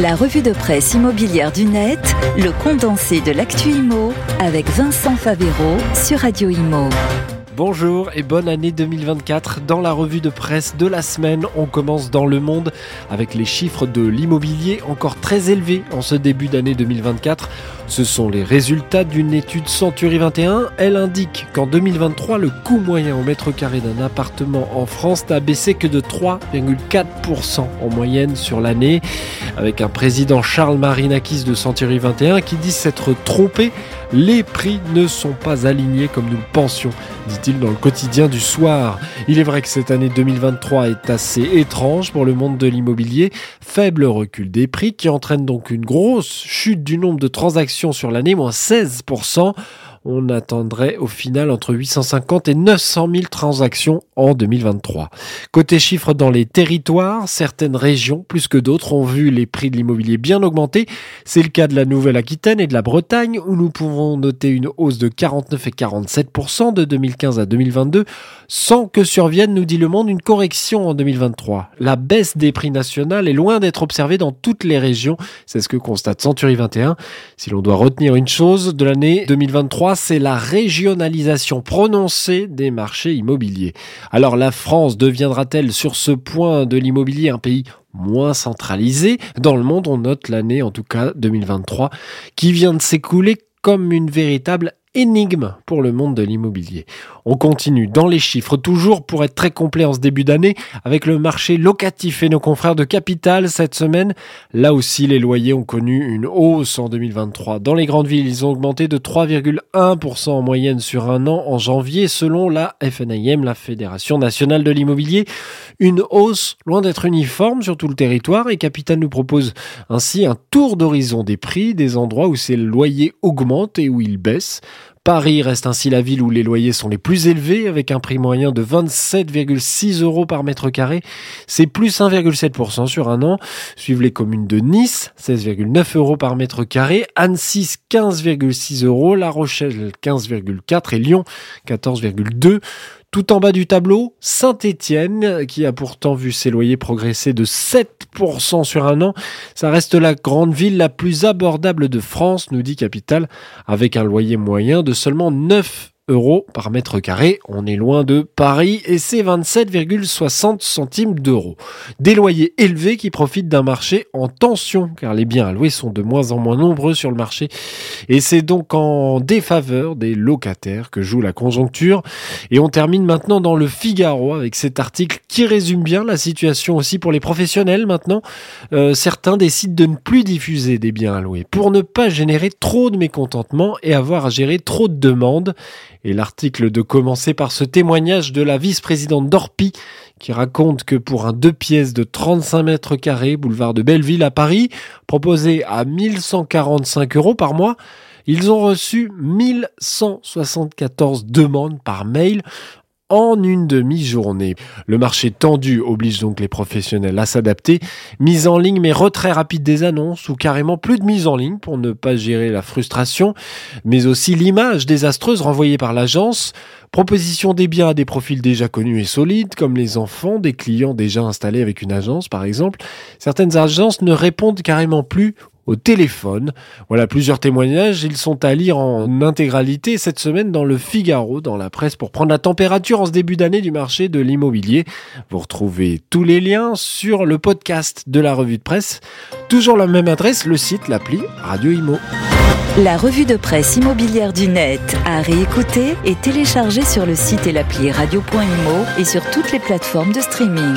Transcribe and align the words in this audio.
La 0.00 0.14
revue 0.14 0.42
de 0.42 0.52
presse 0.52 0.94
immobilière 0.94 1.50
du 1.50 1.64
net, 1.64 1.98
le 2.36 2.52
condensé 2.62 3.20
de 3.20 3.32
l'actu 3.32 3.70
IMO 3.70 4.12
avec 4.38 4.68
Vincent 4.70 5.16
Favero 5.16 5.76
sur 5.92 6.20
Radio 6.20 6.50
Imo. 6.50 6.88
Bonjour 7.58 8.10
et 8.14 8.22
bonne 8.22 8.48
année 8.48 8.70
2024. 8.70 9.62
Dans 9.62 9.80
la 9.80 9.90
revue 9.90 10.20
de 10.20 10.28
presse 10.30 10.76
de 10.76 10.86
la 10.86 11.02
semaine, 11.02 11.44
on 11.56 11.66
commence 11.66 12.08
dans 12.08 12.24
le 12.24 12.38
monde 12.38 12.72
avec 13.10 13.34
les 13.34 13.44
chiffres 13.44 13.84
de 13.84 14.06
l'immobilier 14.06 14.80
encore 14.88 15.16
très 15.16 15.50
élevés 15.50 15.82
en 15.90 16.00
ce 16.00 16.14
début 16.14 16.46
d'année 16.46 16.76
2024. 16.76 17.48
Ce 17.88 18.04
sont 18.04 18.28
les 18.28 18.44
résultats 18.44 19.02
d'une 19.02 19.34
étude 19.34 19.66
Century 19.66 20.18
21. 20.18 20.68
Elle 20.76 20.96
indique 20.96 21.46
qu'en 21.52 21.66
2023, 21.66 22.38
le 22.38 22.52
coût 22.64 22.78
moyen 22.78 23.16
au 23.16 23.24
mètre 23.24 23.50
carré 23.50 23.80
d'un 23.80 24.04
appartement 24.04 24.68
en 24.78 24.86
France 24.86 25.28
n'a 25.28 25.40
baissé 25.40 25.74
que 25.74 25.88
de 25.88 26.00
3,4% 26.00 27.60
en 27.60 27.88
moyenne 27.92 28.36
sur 28.36 28.60
l'année. 28.60 29.02
Avec 29.56 29.80
un 29.80 29.88
président 29.88 30.42
Charles 30.42 30.78
Marinakis 30.78 31.42
de 31.42 31.54
Century 31.54 31.98
21 31.98 32.40
qui 32.40 32.54
dit 32.54 32.70
s'être 32.70 33.16
trompé 33.24 33.72
les 34.12 34.42
prix 34.42 34.80
ne 34.94 35.06
sont 35.06 35.32
pas 35.32 35.66
alignés 35.66 36.08
comme 36.08 36.26
nous 36.26 36.36
le 36.36 36.52
pensions, 36.52 36.90
dit-il 37.28 37.58
dans 37.60 37.68
le 37.68 37.74
quotidien 37.74 38.28
du 38.28 38.40
soir. 38.40 38.98
Il 39.28 39.38
est 39.38 39.42
vrai 39.42 39.62
que 39.62 39.68
cette 39.68 39.90
année 39.90 40.08
2023 40.08 40.88
est 40.88 41.10
assez 41.10 41.42
étrange 41.42 42.12
pour 42.12 42.24
le 42.24 42.34
monde 42.34 42.56
de 42.56 42.66
l'immobilier. 42.66 43.30
Faible 43.60 44.04
recul 44.04 44.50
des 44.50 44.66
prix 44.66 44.94
qui 44.94 45.08
entraîne 45.08 45.44
donc 45.44 45.70
une 45.70 45.84
grosse 45.84 46.32
chute 46.32 46.82
du 46.82 46.96
nombre 46.96 47.20
de 47.20 47.28
transactions 47.28 47.92
sur 47.92 48.10
l'année, 48.10 48.34
moins 48.34 48.50
16% 48.50 49.54
on 50.08 50.30
attendrait 50.30 50.96
au 50.96 51.06
final 51.06 51.50
entre 51.50 51.74
850 51.74 52.48
et 52.48 52.54
900 52.54 53.08
000 53.12 53.24
transactions 53.30 54.02
en 54.16 54.32
2023. 54.32 55.10
Côté 55.52 55.78
chiffres 55.78 56.14
dans 56.14 56.30
les 56.30 56.46
territoires, 56.46 57.28
certaines 57.28 57.76
régions, 57.76 58.24
plus 58.26 58.48
que 58.48 58.56
d'autres, 58.56 58.94
ont 58.94 59.04
vu 59.04 59.30
les 59.30 59.44
prix 59.44 59.70
de 59.70 59.76
l'immobilier 59.76 60.16
bien 60.16 60.42
augmenter. 60.42 60.86
C'est 61.26 61.42
le 61.42 61.50
cas 61.50 61.66
de 61.66 61.76
la 61.76 61.84
Nouvelle-Aquitaine 61.84 62.58
et 62.58 62.66
de 62.66 62.72
la 62.72 62.80
Bretagne, 62.80 63.38
où 63.46 63.54
nous 63.54 63.68
pouvons 63.68 64.16
noter 64.16 64.48
une 64.48 64.68
hausse 64.78 64.96
de 64.96 65.08
49 65.08 65.66
et 65.66 65.70
47% 65.70 66.72
de 66.72 66.84
2015 66.84 67.38
à 67.38 67.44
2022, 67.44 68.06
sans 68.48 68.86
que 68.86 69.04
survienne, 69.04 69.52
nous 69.52 69.66
dit 69.66 69.76
le 69.76 69.88
monde, 69.88 70.08
une 70.08 70.22
correction 70.22 70.88
en 70.88 70.94
2023. 70.94 71.68
La 71.80 71.96
baisse 71.96 72.38
des 72.38 72.52
prix 72.52 72.70
nationaux 72.70 73.18
est 73.18 73.32
loin 73.34 73.60
d'être 73.60 73.82
observée 73.82 74.16
dans 74.16 74.32
toutes 74.32 74.64
les 74.64 74.78
régions. 74.78 75.18
C'est 75.44 75.60
ce 75.60 75.68
que 75.68 75.76
constate 75.76 76.22
Century 76.22 76.54
21. 76.54 76.96
Si 77.36 77.50
l'on 77.50 77.60
doit 77.60 77.76
retenir 77.76 78.14
une 78.14 78.26
chose 78.26 78.74
de 78.74 78.84
l'année 78.86 79.26
2023, 79.28 79.97
c'est 79.98 80.18
la 80.18 80.36
régionalisation 80.36 81.60
prononcée 81.60 82.46
des 82.46 82.70
marchés 82.70 83.14
immobiliers. 83.14 83.74
Alors 84.10 84.36
la 84.36 84.50
France 84.50 84.96
deviendra-t-elle 84.96 85.72
sur 85.72 85.96
ce 85.96 86.12
point 86.12 86.66
de 86.66 86.76
l'immobilier 86.76 87.30
un 87.30 87.38
pays 87.38 87.64
moins 87.92 88.34
centralisé 88.34 89.18
Dans 89.38 89.56
le 89.56 89.62
monde, 89.62 89.88
on 89.88 89.98
note 89.98 90.28
l'année, 90.28 90.62
en 90.62 90.70
tout 90.70 90.84
cas 90.84 91.12
2023, 91.16 91.90
qui 92.36 92.52
vient 92.52 92.74
de 92.74 92.82
s'écouler 92.82 93.36
comme 93.60 93.92
une 93.92 94.10
véritable 94.10 94.74
énigme 94.98 95.54
pour 95.64 95.80
le 95.80 95.92
monde 95.92 96.16
de 96.16 96.22
l'immobilier. 96.22 96.84
On 97.24 97.36
continue 97.36 97.86
dans 97.86 98.08
les 98.08 98.18
chiffres, 98.18 98.56
toujours 98.56 99.06
pour 99.06 99.22
être 99.22 99.36
très 99.36 99.52
complet 99.52 99.84
en 99.84 99.92
ce 99.92 100.00
début 100.00 100.24
d'année, 100.24 100.56
avec 100.84 101.06
le 101.06 101.18
marché 101.18 101.56
locatif 101.56 102.24
et 102.24 102.28
nos 102.28 102.40
confrères 102.40 102.74
de 102.74 102.82
Capital 102.82 103.48
cette 103.48 103.76
semaine. 103.76 104.14
Là 104.52 104.74
aussi, 104.74 105.06
les 105.06 105.20
loyers 105.20 105.52
ont 105.52 105.62
connu 105.62 106.04
une 106.14 106.26
hausse 106.26 106.78
en 106.80 106.88
2023. 106.88 107.60
Dans 107.60 107.74
les 107.74 107.86
grandes 107.86 108.08
villes, 108.08 108.26
ils 108.26 108.44
ont 108.44 108.50
augmenté 108.50 108.88
de 108.88 108.98
3,1% 108.98 110.30
en 110.30 110.42
moyenne 110.42 110.80
sur 110.80 111.10
un 111.10 111.26
an 111.28 111.44
en 111.46 111.58
janvier, 111.58 112.08
selon 112.08 112.48
la 112.48 112.74
FNIM, 112.82 113.44
la 113.44 113.54
Fédération 113.54 114.18
nationale 114.18 114.64
de 114.64 114.70
l'immobilier. 114.72 115.26
Une 115.78 116.02
hausse 116.10 116.56
loin 116.66 116.80
d'être 116.80 117.04
uniforme 117.04 117.62
sur 117.62 117.76
tout 117.76 117.88
le 117.88 117.94
territoire 117.94 118.50
et 118.50 118.56
Capital 118.56 118.98
nous 118.98 119.08
propose 119.08 119.54
ainsi 119.90 120.26
un 120.26 120.36
tour 120.50 120.76
d'horizon 120.76 121.22
des 121.22 121.36
prix, 121.36 121.74
des 121.74 121.96
endroits 121.96 122.26
où 122.26 122.34
ces 122.34 122.56
loyers 122.56 123.12
augmentent 123.22 123.78
et 123.78 123.88
où 123.88 124.00
ils 124.00 124.18
baissent. 124.18 124.60
Paris 125.08 125.40
reste 125.40 125.66
ainsi 125.66 125.88
la 125.88 126.02
ville 126.02 126.20
où 126.20 126.28
les 126.28 126.42
loyers 126.42 126.74
sont 126.74 126.90
les 126.90 126.98
plus 126.98 127.28
élevés, 127.28 127.66
avec 127.66 127.90
un 127.90 127.98
prix 127.98 128.18
moyen 128.18 128.52
de 128.52 128.62
27,6 128.62 130.02
euros 130.02 130.26
par 130.26 130.44
mètre 130.44 130.68
carré. 130.68 131.00
C'est 131.46 131.66
plus 131.66 131.98
1,7% 131.98 132.86
sur 132.86 133.08
un 133.08 133.22
an. 133.22 133.38
Suivent 133.74 134.02
les 134.02 134.10
communes 134.10 134.46
de 134.46 134.58
Nice, 134.58 135.14
16,9 135.18 135.96
euros 135.96 136.18
par 136.18 136.36
mètre 136.36 136.62
carré, 136.64 137.06
Annecy, 137.16 137.76
15,6 137.90 138.84
euros, 138.84 139.14
La 139.14 139.30
Rochelle, 139.30 139.92
15,4 140.02 140.94
et 140.94 140.98
Lyon, 140.98 141.24
14,2. 141.66 142.60
Tout 143.10 143.32
en 143.32 143.40
bas 143.40 143.52
du 143.52 143.66
tableau, 143.66 144.14
Saint-Étienne, 144.20 145.46
qui 145.46 145.64
a 145.64 145.72
pourtant 145.72 146.14
vu 146.14 146.30
ses 146.30 146.50
loyers 146.50 146.76
progresser 146.76 147.32
de 147.32 147.46
7% 147.46 148.64
sur 148.64 148.86
un 148.86 149.00
an. 149.00 149.14
Ça 149.54 149.70
reste 149.70 149.94
la 149.94 150.14
grande 150.14 150.52
ville 150.52 150.76
la 150.76 150.90
plus 150.90 151.24
abordable 151.24 151.88
de 151.88 152.00
France, 152.00 152.50
nous 152.50 152.60
dit 152.62 152.76
Capital, 152.76 153.28
avec 153.66 153.96
un 153.96 154.04
loyer 154.04 154.36
moyen 154.36 154.82
de 154.82 154.92
seulement 154.92 155.30
9 155.30 155.92
euros 156.08 156.46
par 156.52 156.70
mètre 156.70 157.00
carré. 157.00 157.38
On 157.48 157.66
est 157.66 157.76
loin 157.76 158.04
de 158.04 158.22
Paris 158.22 158.82
et 158.84 158.98
c'est 158.98 159.22
27,60 159.22 160.60
centimes 160.60 161.18
d'euros. 161.18 161.56
Des 162.00 162.14
loyers 162.14 162.54
élevés 162.58 162.96
qui 162.96 163.10
profitent 163.10 163.48
d'un 163.48 163.62
marché 163.62 164.06
en 164.12 164.28
tension 164.28 164.90
car 164.98 165.14
les 165.14 165.24
biens 165.24 165.46
à 165.46 165.52
louer 165.52 165.70
sont 165.70 165.90
de 165.90 166.02
moins 166.02 166.32
en 166.32 166.38
moins 166.38 166.56
nombreux 166.56 166.94
sur 166.94 167.10
le 167.10 167.16
marché 167.16 167.48
et 168.08 168.20
c'est 168.20 168.42
donc 168.42 168.74
en 168.74 169.20
défaveur 169.20 169.96
des 169.96 170.14
locataires 170.14 170.90
que 170.90 171.02
joue 171.02 171.20
la 171.20 171.32
conjoncture. 171.32 172.02
Et 172.50 172.58
on 172.58 172.68
termine 172.68 173.04
maintenant 173.04 173.40
dans 173.40 173.56
le 173.56 173.66
Figaro 173.66 174.34
avec 174.34 174.54
cet 174.54 174.80
article 174.80 175.20
qui 175.28 175.46
résume 175.46 175.82
bien 175.82 176.04
la 176.04 176.16
situation 176.16 176.76
aussi 176.76 176.98
pour 176.98 177.12
les 177.12 177.20
professionnels 177.20 177.86
maintenant. 177.86 178.22
Euh, 178.72 178.94
certains 178.94 179.36
décident 179.36 179.74
de 179.74 179.86
ne 179.86 179.96
plus 179.96 180.24
diffuser 180.24 180.78
des 180.78 180.92
biens 180.92 181.14
à 181.14 181.20
louer 181.20 181.44
pour 181.50 181.70
ne 181.70 181.82
pas 181.82 182.08
générer 182.08 182.50
trop 182.50 182.90
de 182.90 182.96
mécontentement 182.96 183.76
et 183.82 183.94
avoir 183.94 184.26
à 184.26 184.30
gérer 184.30 184.58
trop 184.58 184.88
de 184.88 184.94
demandes. 184.94 185.54
Et 186.08 186.14
l'article 186.14 186.70
de 186.70 186.80
commencer 186.80 187.34
par 187.34 187.52
ce 187.52 187.64
témoignage 187.64 188.32
de 188.32 188.40
la 188.40 188.56
vice-présidente 188.56 189.28
d'Orpi 189.28 189.72
qui 190.18 190.32
raconte 190.32 190.84
que 190.84 190.96
pour 190.96 191.26
un 191.26 191.34
deux 191.34 191.52
pièces 191.52 191.92
de 191.92 192.02
35 192.02 192.62
mètres 192.62 192.96
carrés, 192.96 193.36
boulevard 193.36 193.74
de 193.74 193.82
Belleville 193.82 194.22
à 194.22 194.30
Paris, 194.30 194.70
proposé 195.06 195.64
à 195.64 195.84
1145 195.84 197.14
euros 197.14 197.34
par 197.34 197.52
mois, 197.52 197.76
ils 198.26 198.50
ont 198.50 198.58
reçu 198.58 199.12
1174 199.20 201.26
demandes 201.26 201.78
par 201.82 202.06
mail 202.06 202.40
en 203.10 203.42
une 203.42 203.66
demi-journée. 203.66 204.54
Le 204.86 204.98
marché 204.98 205.30
tendu 205.30 205.80
oblige 205.80 206.20
donc 206.20 206.40
les 206.40 206.48
professionnels 206.48 207.18
à 207.18 207.26
s'adapter. 207.26 207.80
Mise 208.20 208.46
en 208.46 208.58
ligne 208.58 208.80
mais 208.80 208.92
retrait 208.92 209.32
rapide 209.32 209.62
des 209.62 209.82
annonces 209.82 210.28
ou 210.28 210.34
carrément 210.34 210.76
plus 210.76 210.98
de 210.98 211.04
mise 211.04 211.26
en 211.26 211.36
ligne 211.36 211.58
pour 211.58 211.78
ne 211.78 211.92
pas 211.92 212.16
gérer 212.16 212.50
la 212.50 212.62
frustration, 212.62 213.34
mais 213.84 214.06
aussi 214.06 214.34
l'image 214.34 214.86
désastreuse 214.86 215.40
renvoyée 215.40 215.78
par 215.78 215.92
l'agence. 215.92 216.52
Proposition 216.92 217.54
des 217.54 217.68
biens 217.68 217.88
à 217.88 217.94
des 217.94 218.04
profils 218.04 218.40
déjà 218.40 218.68
connus 218.68 219.00
et 219.00 219.04
solides, 219.04 219.54
comme 219.54 219.76
les 219.76 219.98
enfants 219.98 220.38
des 220.38 220.54
clients 220.54 220.94
déjà 220.94 221.22
installés 221.22 221.62
avec 221.62 221.82
une 221.82 221.92
agence 221.92 222.28
par 222.28 222.44
exemple. 222.44 222.80
Certaines 223.18 223.56
agences 223.56 224.02
ne 224.02 224.12
répondent 224.12 224.62
carrément 224.62 225.02
plus 225.02 225.34
au 225.68 225.76
téléphone. 225.76 226.52
Voilà 226.88 227.06
plusieurs 227.06 227.38
témoignages. 227.38 228.02
Ils 228.02 228.16
sont 228.16 228.44
à 228.44 228.54
lire 228.54 228.78
en 228.78 229.20
intégralité 229.20 229.98
cette 229.98 230.18
semaine 230.18 230.50
dans 230.50 230.64
le 230.64 230.78
Figaro, 230.78 231.40
dans 231.40 231.56
la 231.56 231.70
presse, 231.70 231.94
pour 231.94 232.10
prendre 232.10 232.30
la 232.30 232.38
température 232.38 233.02
en 233.02 233.06
ce 233.06 233.12
début 233.12 233.36
d'année 233.36 233.60
du 233.60 233.70
marché 233.70 234.08
de 234.08 234.18
l'immobilier. 234.18 234.86
Vous 235.30 235.38
retrouvez 235.38 236.00
tous 236.10 236.24
les 236.24 236.40
liens 236.40 236.72
sur 236.74 237.26
le 237.26 237.38
podcast 237.38 238.04
de 238.06 238.18
la 238.18 238.34
revue 238.34 238.56
de 238.56 238.62
presse. 238.62 239.00
Toujours 239.48 239.76
la 239.76 239.86
même 239.86 240.08
adresse, 240.08 240.46
le 240.46 240.56
site, 240.56 240.88
l'appli 240.88 241.20
Radio 241.42 241.70
Imo. 241.70 241.98
La 242.78 242.96
revue 242.96 243.26
de 243.26 243.36
presse 243.36 243.76
immobilière 243.76 244.32
du 244.32 244.48
net 244.48 244.96
à 245.04 245.20
réécouter 245.20 245.96
et 246.04 246.14
télécharger 246.14 246.82
sur 246.82 247.04
le 247.04 247.14
site 247.14 247.46
et 247.46 247.52
l'appli 247.52 247.90
radio.imo 247.90 248.84
et 248.98 249.04
sur 249.04 249.28
toutes 249.30 249.52
les 249.52 249.58
plateformes 249.58 250.12
de 250.12 250.20
streaming. 250.20 250.76